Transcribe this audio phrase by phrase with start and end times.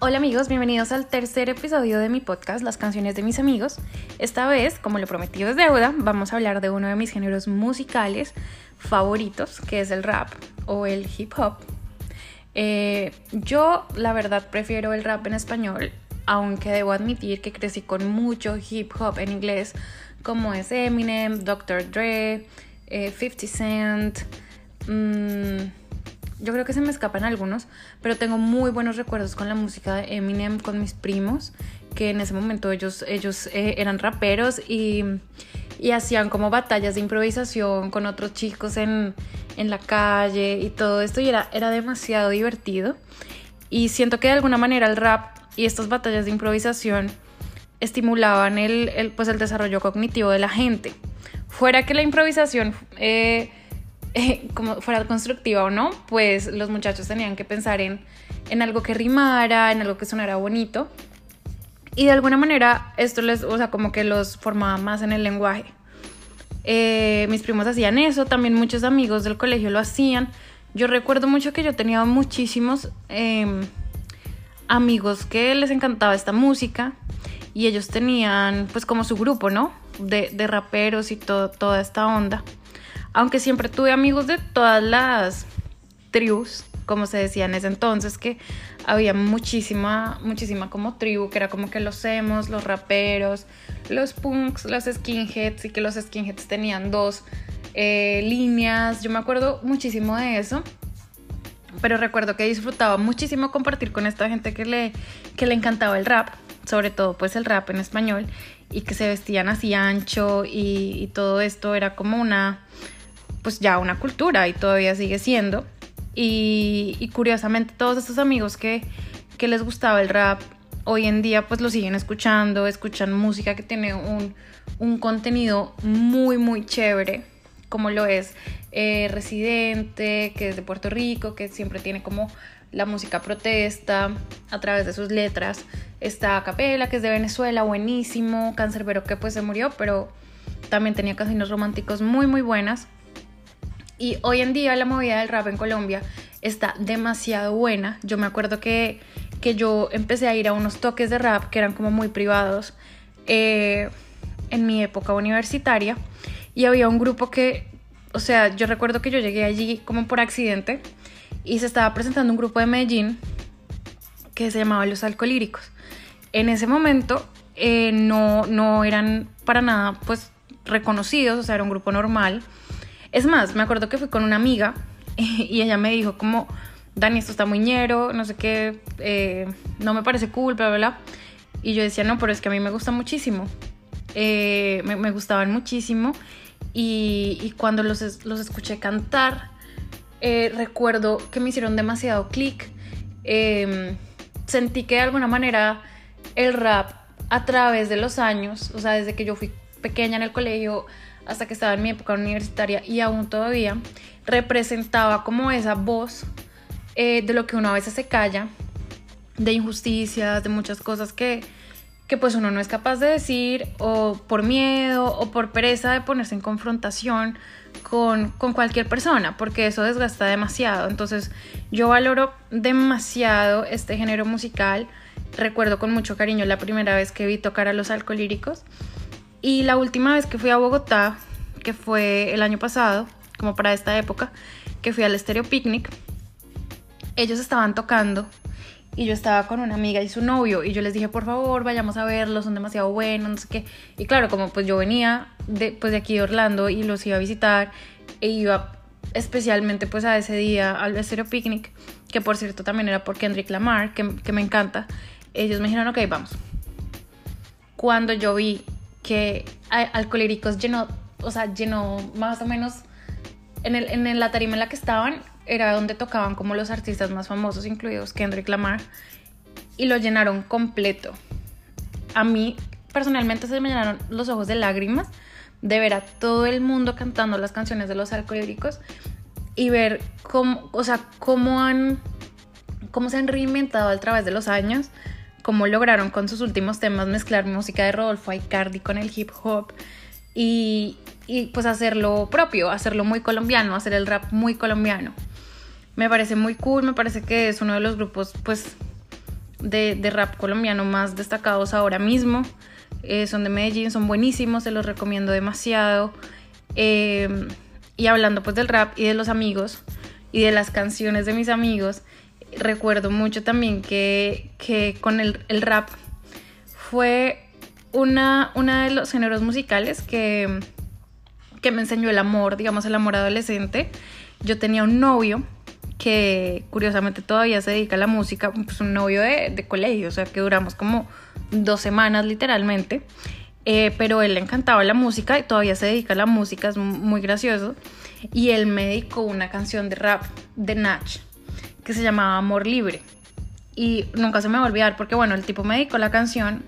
[0.00, 3.78] Hola amigos, bienvenidos al tercer episodio de mi podcast Las canciones de mis amigos.
[4.20, 7.48] Esta vez, como lo prometido es deuda, vamos a hablar de uno de mis géneros
[7.48, 8.32] musicales
[8.78, 10.28] favoritos, que es el rap
[10.66, 11.54] o el hip hop.
[12.54, 15.90] Eh, yo la verdad prefiero el rap en español,
[16.26, 19.74] aunque debo admitir que crecí con mucho hip hop en inglés,
[20.22, 21.90] como es Eminem, Dr.
[21.90, 22.46] Dre,
[22.86, 24.18] 50 eh, Cent.
[24.86, 25.87] Mmm,
[26.40, 27.66] yo creo que se me escapan algunos,
[28.00, 31.52] pero tengo muy buenos recuerdos con la música de Eminem, con mis primos,
[31.94, 35.04] que en ese momento ellos, ellos eh, eran raperos y,
[35.80, 39.14] y, hacían como batallas de improvisación con otros chicos en,
[39.56, 42.96] en la calle y todo esto, y era, era demasiado divertido.
[43.70, 47.10] Y siento que de alguna manera el rap y estas batallas de improvisación
[47.80, 50.94] estimulaban el, el pues el desarrollo cognitivo de la gente.
[51.48, 52.74] Fuera que la improvisación...
[52.96, 53.50] Eh,
[54.54, 58.00] como fuera constructiva o no, pues los muchachos tenían que pensar en,
[58.50, 60.88] en algo que rimara, en algo que sonara bonito.
[61.94, 65.24] Y de alguna manera esto les, o sea, como que los formaba más en el
[65.24, 65.64] lenguaje.
[66.64, 70.28] Eh, mis primos hacían eso, también muchos amigos del colegio lo hacían.
[70.74, 73.62] Yo recuerdo mucho que yo tenía muchísimos em,
[74.68, 76.92] amigos que les encantaba esta música
[77.54, 79.72] y ellos tenían pues como su grupo, ¿no?
[79.98, 82.44] De, de raperos y toda esta onda.
[83.18, 85.44] Aunque siempre tuve amigos de todas las
[86.12, 88.38] tribus, como se decía en ese entonces, que
[88.86, 93.44] había muchísima, muchísima como tribu, que era como que los emos, los raperos,
[93.88, 97.24] los punks, los skinheads, y que los skinheads tenían dos
[97.74, 99.02] eh, líneas.
[99.02, 100.62] Yo me acuerdo muchísimo de eso.
[101.80, 104.92] Pero recuerdo que disfrutaba muchísimo compartir con esta gente que le,
[105.36, 106.28] que le encantaba el rap,
[106.64, 108.28] sobre todo pues el rap en español,
[108.70, 112.60] y que se vestían así ancho y todo esto era como una
[113.48, 115.64] pues ya una cultura y todavía sigue siendo.
[116.14, 118.82] Y, curiosamente todos estos amigos que,
[119.38, 120.42] que, les gustaba el rap,
[120.84, 124.34] hoy en día pues lo siguen escuchando, escuchan música que tiene un,
[124.78, 127.22] un contenido muy muy chévere,
[127.70, 128.34] como lo es
[128.70, 132.30] eh, Residente, que es de Puerto Rico, que siempre tiene como
[132.70, 134.10] la música protesta
[134.50, 135.64] a través de sus letras.
[136.00, 138.52] Está Capela, que es de Venezuela, buenísimo.
[138.56, 140.12] Cancerbero, que pues se murió, pero
[140.68, 142.88] también tenía casinos románticos muy muy buenas.
[143.98, 146.02] Y hoy en día la movida del rap en Colombia
[146.40, 147.98] está demasiado buena.
[148.04, 149.00] Yo me acuerdo que,
[149.40, 152.74] que yo empecé a ir a unos toques de rap que eran como muy privados
[153.26, 153.90] eh,
[154.50, 155.96] en mi época universitaria.
[156.54, 157.66] Y había un grupo que,
[158.12, 160.80] o sea, yo recuerdo que yo llegué allí como por accidente
[161.44, 163.18] y se estaba presentando un grupo de Medellín
[164.34, 165.70] que se llamaba Los Alcolíricos.
[166.32, 170.30] En ese momento eh, no, no eran para nada pues
[170.64, 172.44] reconocidos, o sea, era un grupo normal
[173.12, 174.74] es más, me acuerdo que fui con una amiga
[175.16, 176.46] y ella me dijo como,
[176.94, 179.46] Dani, esto está muy ñero, no sé qué, eh,
[179.78, 180.98] no me parece cool, bla, bla, bla.
[181.62, 183.46] Y yo decía, no, pero es que a mí me gusta muchísimo.
[184.14, 186.12] Eh, me, gustaban muchísimo.
[186.72, 189.50] Y, cuando los, escuché cantar,
[190.20, 192.70] eh, recuerdo que me hicieron demasiado clic.
[193.24, 193.96] Em,
[194.46, 195.82] sentí que de alguna manera
[196.36, 196.92] el rap
[197.30, 199.52] a través de los años, o sea, desde que yo fui
[199.82, 200.86] pequeña en el colegio
[201.28, 203.76] hasta que estaba en mi época universitaria y aún todavía,
[204.26, 206.24] representaba como esa voz
[206.96, 208.48] eh, de lo que uno a veces se calla,
[209.36, 211.44] de injusticias, de muchas cosas que,
[212.08, 216.00] que pues uno no es capaz de decir o por miedo o por pereza de
[216.00, 217.38] ponerse en confrontación
[217.82, 220.88] con, con, cualquier persona, porque eso desgasta demasiado.
[220.88, 221.30] Entonces
[221.70, 224.88] yo valoro demasiado este género musical.
[225.36, 228.64] Recuerdo con mucho cariño la primera vez que vi tocar a los alcolíricos
[229.40, 231.18] y la última vez que fui a Bogotá,
[231.62, 233.06] que fue el año pasado,
[233.38, 234.32] como para esta época,
[234.82, 235.90] que fui al Stereo Picnic,
[237.16, 238.26] ellos estaban tocando
[238.96, 241.62] y yo estaba con una amiga y su novio y yo les dije, por favor,
[241.62, 243.64] vayamos a verlos, son demasiado buenos, no sé qué.
[243.96, 247.16] Y claro, como pues yo venía de, pues de aquí de Orlando y los iba
[247.16, 247.70] a visitar
[248.20, 248.72] e iba
[249.14, 251.70] especialmente pues a ese día al Stereo Picnic,
[252.10, 254.88] que por cierto también era por Kendrick Lamar, que, que me encanta.
[255.32, 256.30] Ellos me dijeron, ok, vamos.
[257.76, 258.62] Cuando yo vi
[259.08, 260.86] que Alcolíricos llenó,
[261.22, 262.82] o sea, llenó más o menos
[263.62, 267.10] en, el, en la tarima en la que estaban, era donde tocaban como los artistas
[267.10, 268.82] más famosos, incluidos Kendrick Lamar,
[269.78, 271.14] y lo llenaron completo.
[272.14, 272.54] A mí
[272.92, 275.08] personalmente se me llenaron los ojos de lágrimas
[275.62, 278.78] de ver a todo el mundo cantando las canciones de los alcohólicos
[279.54, 281.98] y ver cómo, o sea, cómo han,
[282.90, 284.90] cómo se han reinventado a través de los años
[285.48, 289.72] cómo lograron con sus últimos temas mezclar música de Rodolfo Aicardi con el hip hop
[290.34, 295.14] y, y pues hacerlo propio, hacerlo muy colombiano, hacer el rap muy colombiano.
[295.96, 298.76] Me parece muy cool, me parece que es uno de los grupos pues
[299.58, 302.42] de, rap colombiano más destacados ahora mismo.
[303.02, 306.12] Eh, son de Medellín, son buenísimos, se los recomiendo demasiado.
[306.74, 307.48] Em,
[307.96, 309.82] y hablando pues del rap y de los amigos
[310.30, 312.02] y de las canciones de mis amigos,
[312.56, 314.50] recuerdo mucho también que,
[315.00, 315.88] con el, rap
[316.76, 317.44] fue
[317.92, 320.60] una, una de los géneros musicales que,
[321.60, 323.90] que me enseñó el amor, digamos el amor adolescente.
[324.40, 325.42] Yo tenía un novio
[325.98, 330.12] que curiosamente todavía se dedica a la música, pues un novio de, de colegio, o
[330.12, 331.08] sea que duramos como
[331.50, 333.02] dos semanas literalmente,
[333.64, 336.76] eh, pero él le encantaba la música y todavía se dedica a la música, es
[336.76, 337.74] muy gracioso,
[338.32, 340.22] y él me dedicó una canción de rap
[340.56, 341.18] de Natch
[341.88, 343.00] que se llamaba Amor Libre,
[343.74, 346.62] y nunca se me va a olvidar porque bueno, el tipo me dedicó la canción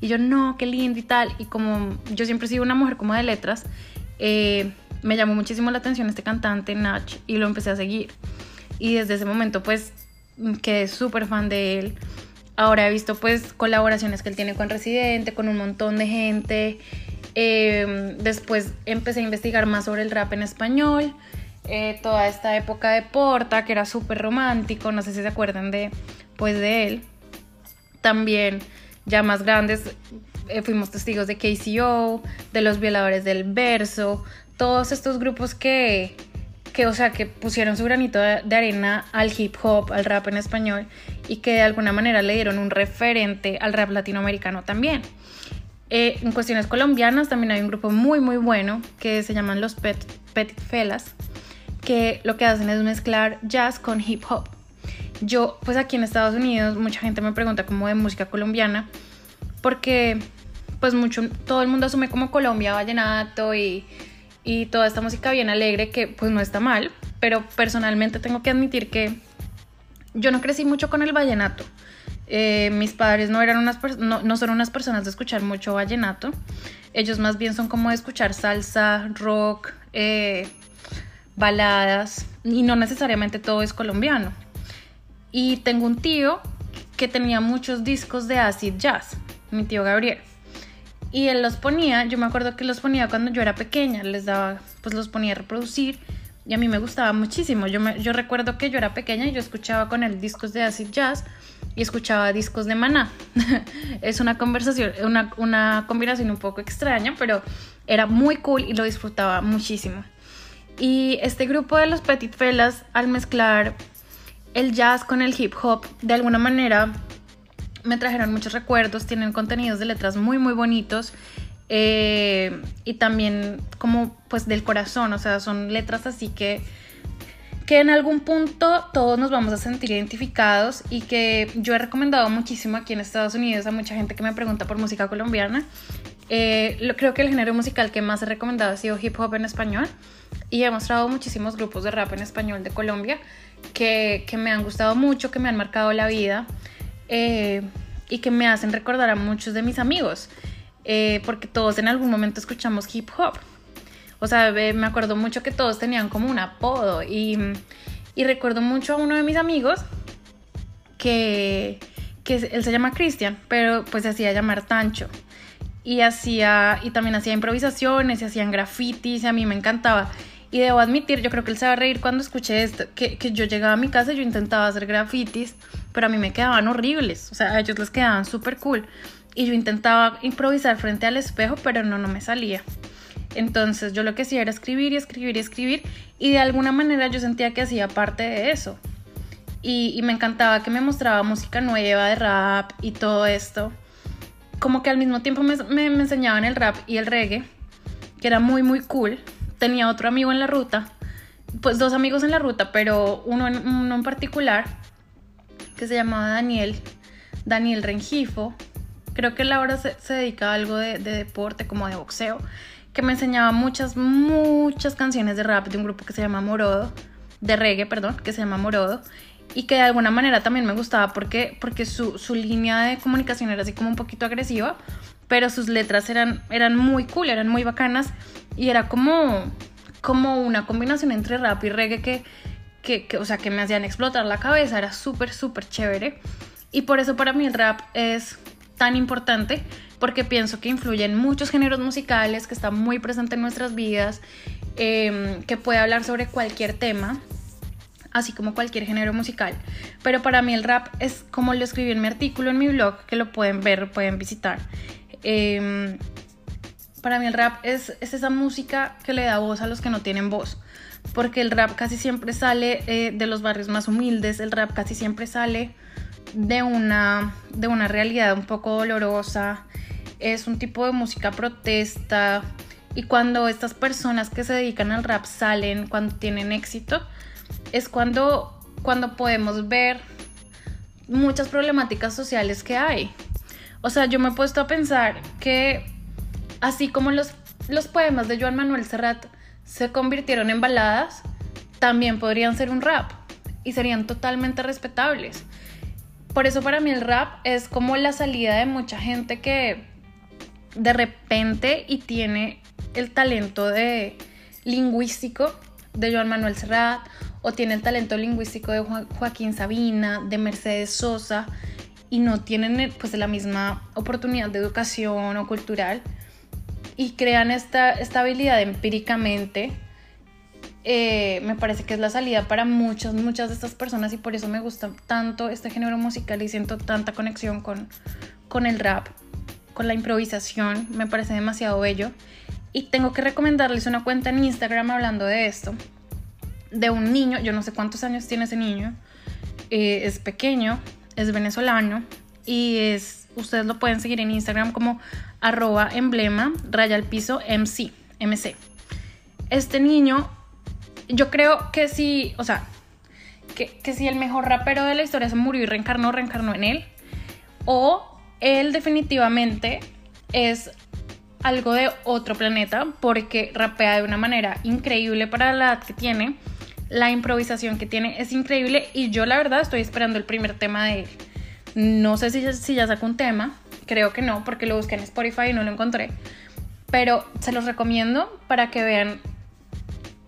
[0.00, 2.96] y yo no, qué lindo y tal, y como yo siempre he sido una mujer
[2.96, 3.64] como de letras,
[4.18, 4.72] eh,
[5.02, 8.12] me llamó muchísimo la atención este cantante Natch y lo empecé a seguir
[8.78, 9.92] y desde ese momento pues
[10.62, 11.94] quedé súper fan de él.
[12.56, 16.78] Ahora he visto pues colaboraciones que él tiene con Residente, con un montón de gente.
[17.34, 21.14] Em, después empecé a investigar más sobre el rap en español.
[21.68, 25.70] Eh, toda esta época de Porta, que era súper romántico, no sé si se acuerdan
[25.70, 25.90] de,
[26.36, 27.02] pues, de él.
[28.00, 28.60] También,
[29.06, 29.94] ya más grandes,
[30.48, 32.22] eh, fuimos testigos de KCO,
[32.52, 34.24] de los violadores del verso,
[34.56, 36.16] todos estos grupos que,
[36.72, 40.36] que, o sea, que pusieron su granito de arena al hip hop, al rap en
[40.36, 40.86] español
[41.28, 45.02] y que de alguna manera le dieron un referente al rap latinoamericano también.
[45.90, 49.74] Eh, en cuestiones colombianas también hay un grupo muy muy bueno que se llaman los
[49.74, 49.98] Pet,
[50.32, 51.14] Petit Felas,
[51.84, 54.48] que lo que hacen es mezclar jazz con hip hop.
[55.20, 58.88] Yo, pues aquí en Estados Unidos, mucha gente me pregunta como de música colombiana,
[59.60, 60.18] porque
[60.80, 63.84] pues mucho, todo el mundo asume como Colombia vallenato y
[64.44, 66.90] y toda esta música bien alegre que pues no está mal,
[67.20, 69.14] pero personalmente tengo que admitir que
[70.14, 71.64] yo no crecí mucho con el vallenato.
[72.26, 76.32] Eh, mis padres no, eran unas no, no, son unas personas de escuchar mucho vallenato.
[76.92, 80.48] Ellos más bien son como de escuchar salsa, rock, eh,
[81.36, 84.32] baladas y no necesariamente todo es colombiano.
[85.30, 86.40] Y tengo un tío
[86.96, 89.16] que tenía muchos discos de acid jazz,
[89.50, 90.18] mi tío Gabriel.
[91.10, 94.24] Y él los ponía, yo me acuerdo que los ponía cuando yo era pequeña, les
[94.24, 95.98] daba, pues los ponía a reproducir
[96.46, 97.66] y a mí me gustaba muchísimo.
[97.66, 100.62] Yo, me, yo recuerdo que yo era pequeña y yo escuchaba con él discos de
[100.62, 101.24] acid jazz
[101.76, 103.10] y escuchaba discos de maná.
[104.02, 107.42] es una conversación, una, una combinación un poco extraña, pero
[107.86, 110.04] era muy cool y lo disfrutaba muchísimo.
[110.78, 113.74] Y este grupo de los Petit Felas, al mezclar
[114.54, 116.92] el jazz con el hip hop, de alguna manera
[117.84, 121.12] me trajeron muchos recuerdos, tienen contenidos de letras muy muy bonitos
[121.68, 126.60] eh, y también como pues del corazón, o sea, son letras así que
[127.66, 132.28] que en algún punto todos nos vamos a sentir identificados y que yo he recomendado
[132.28, 135.64] muchísimo aquí en Estados Unidos a mucha gente que me pregunta por música colombiana.
[136.28, 139.34] Eh, lo, creo que el género musical que más he recomendado ha sido hip hop
[139.34, 139.86] en español
[140.50, 143.18] y he mostrado muchísimos grupos de rap en español de Colombia
[143.74, 146.46] que, que me han gustado mucho, que me han marcado la vida.
[147.08, 147.62] Eh,
[148.12, 150.28] y que me hacen recordar a muchos de mis amigos,
[150.84, 153.38] eh, porque todos en algún momento escuchamos hip hop.
[154.18, 157.38] O sea, me acuerdo mucho que todos tenían como un apodo y,
[158.14, 159.80] y recuerdo mucho a uno de mis amigos
[160.98, 161.80] que,
[162.22, 165.08] que él se llama Cristian, pero pues se hacía llamar Tancho.
[165.84, 170.10] Y hacía, y también hacía improvisaciones, y hacían grafitis, a mí me encantaba.
[170.50, 173.16] Y debo admitir, yo creo que él se va a reír cuando escuché esto, que,
[173.16, 175.54] que yo llegaba a mi casa y yo intentaba hacer grafitis,
[175.92, 178.86] pero a mí me quedaban horribles, o sea, a ellos les quedaban súper cool.
[179.34, 182.62] Y yo intentaba improvisar frente al espejo, pero no, no me salía.
[183.34, 185.82] Entonces yo lo que hacía era escribir y escribir y escribir
[186.18, 188.78] y de alguna manera yo sentía que hacía parte de eso.
[189.62, 193.72] Y, y me encantaba que me mostraba música nueva de rap y todo esto.
[194.62, 197.42] Como que al mismo tiempo me, enseñaban el rap y el reggae,
[198.20, 199.18] que era muy, muy cool
[199.58, 200.86] tenía otro amigo en la ruta,
[201.60, 204.64] pues dos amigos en la ruta, pero uno en, en particular
[205.76, 206.80] que se llamaba Daniel,
[207.44, 208.54] Daniel Rengifo.
[209.14, 212.38] Creo que él ahora se, dedica a algo de, deporte, como de boxeo,
[212.92, 216.92] que me enseñaba muchas, muchas canciones de rap de un grupo que se llama Morodo,
[217.40, 219.02] de reggae, perdón, que se llama Morodo,
[219.54, 223.50] y que de alguna manera también me gustaba porque, porque su, su línea de comunicación
[223.50, 224.76] era así como un poquito agresiva,
[225.28, 228.08] pero sus letras eran, eran muy cool, eran muy bacanas
[228.56, 229.44] y era como,
[230.00, 232.22] como una combinación entre rap y reggae que,
[232.82, 236.18] que, o sea, que me hacían explotar la cabeza, era súper, súper chévere.
[236.70, 238.38] Y por eso para mí el rap es
[238.76, 239.62] tan importante,
[239.98, 244.20] porque pienso que influye en muchos géneros musicales, que está muy presente en nuestras vidas,
[244.76, 247.20] em, que puede hablar sobre cualquier tema.
[248.12, 249.54] Así como cualquier género musical.
[250.02, 253.04] Pero para mí el rap es como lo escribí en mi artículo en mi blog,
[253.06, 254.58] que lo pueden ver, pueden visitar.
[255.22, 255.98] Em,
[257.00, 259.90] para mí el rap es, es, esa música que le da voz a los que
[259.90, 260.58] no tienen voz.
[261.14, 264.94] Porque el rap casi siempre sale eh, de los barrios más humildes, el rap casi
[264.94, 265.74] siempre sale
[266.34, 269.64] de una, de una realidad un poco dolorosa.
[270.20, 272.42] Es un tipo de música protesta.
[272.94, 277.06] Y cuando estas personas que se dedican al rap salen, cuando tienen éxito,
[277.72, 280.00] es cuando, cuando podemos ver
[281.08, 283.10] muchas problemáticas sociales que hay.
[283.80, 285.84] O sea, yo me he puesto a pensar que
[286.60, 287.32] así como los,
[287.68, 289.26] los poemas de Joan Manuel Serrat
[289.64, 291.22] se convirtieron en baladas,
[291.78, 293.10] también podrían ser un rap
[293.64, 295.44] y serían totalmente respetables.
[296.32, 299.84] Por eso para mí el rap es como la salida de mucha gente que
[300.74, 302.62] de repente y tiene
[302.94, 304.16] el talento de
[304.64, 305.52] lingüístico
[305.92, 307.00] de Joan Manuel Serrat
[307.42, 311.46] o tiene el talento lingüístico de Joaquín Sabina, de Mercedes Sosa
[312.08, 316.02] y no tienen eh, pues la misma oportunidad de educación o cultural
[316.96, 319.72] y crean esta, estabilidad empíricamente,
[320.84, 324.34] eh, me parece que es la salida para muchas, muchas de estas personas y por
[324.34, 327.88] eso me gusta tanto este género musical y siento tanta conexión con,
[328.48, 329.08] con el rap,
[329.74, 332.10] con la improvisación, me parece demasiado bello.
[332.74, 335.74] Y tengo que recomendarles una cuenta en Instagram hablando de esto,
[336.72, 338.94] de un niño, yo no sé cuántos años tiene ese niño,
[339.70, 340.78] eh, es pequeño,
[341.16, 342.02] es venezolano
[342.46, 345.00] y es, ustedes lo pueden seguir en Instagram como
[345.40, 348.56] arroba emblema raya al piso MC, MC.
[349.50, 350.28] Este niño,
[351.08, 352.64] yo creo que sí, o sea,
[353.54, 356.64] que, que si el mejor rapero de la historia se murió y reencarnó, reencarnó en
[356.64, 356.84] él,
[357.64, 359.80] o él definitivamente
[360.32, 360.70] es
[361.42, 366.36] algo de otro planeta porque rapea de una manera increíble para la edad que tiene.
[366.92, 370.84] La improvisación que tiene es increíble y yo la verdad estoy esperando el primer tema
[370.84, 371.06] de él.
[371.74, 373.56] No sé si, ya sacó un tema,
[373.86, 376.10] creo que no, porque lo busqué en Spotify y no lo encontré.
[376.90, 379.22] Pero se los recomiendo para que vean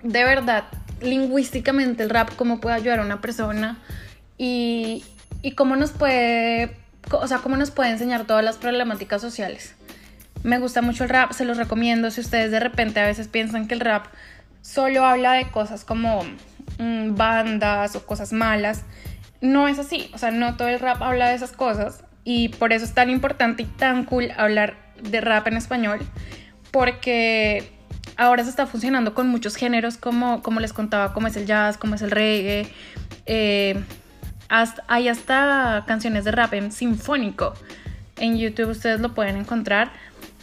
[0.02, 0.64] de verdad
[1.02, 3.76] lingüísticamente el rap, cómo puede ayudar a una persona
[4.38, 5.04] y,
[5.42, 6.78] y cómo nos puede,
[7.10, 9.74] o sea, cómo nos puede enseñar todas las problemáticas sociales.
[10.44, 12.10] Me gusta mucho el rap, se los recomiendo.
[12.10, 14.06] Si ustedes de repente a veces piensan que el rap
[14.62, 16.24] solo habla de cosas como
[16.78, 18.84] mm, bandas o cosas malas,
[19.40, 20.10] no es así.
[20.14, 22.04] O sea, no todo el rap habla de esas cosas.
[22.24, 26.00] Y por eso es tan importante y tan cool hablar de rap en español.
[26.70, 27.70] Porque
[28.16, 31.76] ahora se está funcionando con muchos géneros, como, como les contaba, como es el jazz,
[31.76, 32.68] como es el reggae.
[33.26, 33.82] Eh,
[34.88, 37.54] hay hasta canciones de rap en sinfónico.
[38.16, 39.90] En YouTube ustedes lo pueden encontrar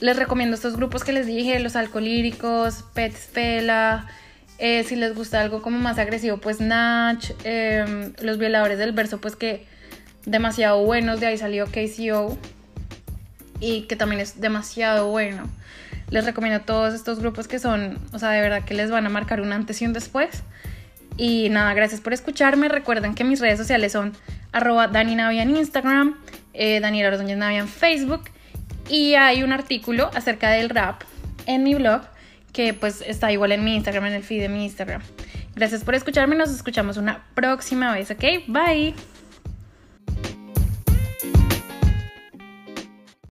[0.02, 4.08] les recomiendo estos grupos que les dije, los alcolíricos, Pet Stella,
[4.64, 9.20] eh, si les gusta algo como más agresivo, pues Natch, em, los violadores del verso,
[9.20, 9.66] pues que
[10.28, 12.38] demasiado buenos, de ahí salió KCO
[13.60, 15.50] y que también es demasiado bueno.
[16.12, 19.10] Les recomiendo todos estos grupos que son, o sea, de verdad que les van a
[19.10, 20.44] marcar un antes y un después.
[21.18, 22.70] Y nada, gracias por escucharme.
[22.70, 24.14] Recuerden que mis redes sociales son
[24.52, 26.18] arroba Dani Navia en Instagram,
[26.54, 28.26] eh, Daniela Navia en Facebook
[28.88, 31.02] y hay un artículo acerca del rap
[31.48, 32.02] en mi blog
[32.54, 35.02] que pues está igual en mi Instagram, en el feed de mi Instagram.
[35.56, 38.24] Gracias por escucharme, nos escuchamos una próxima vez, ¿ok?
[38.48, 39.21] Bye.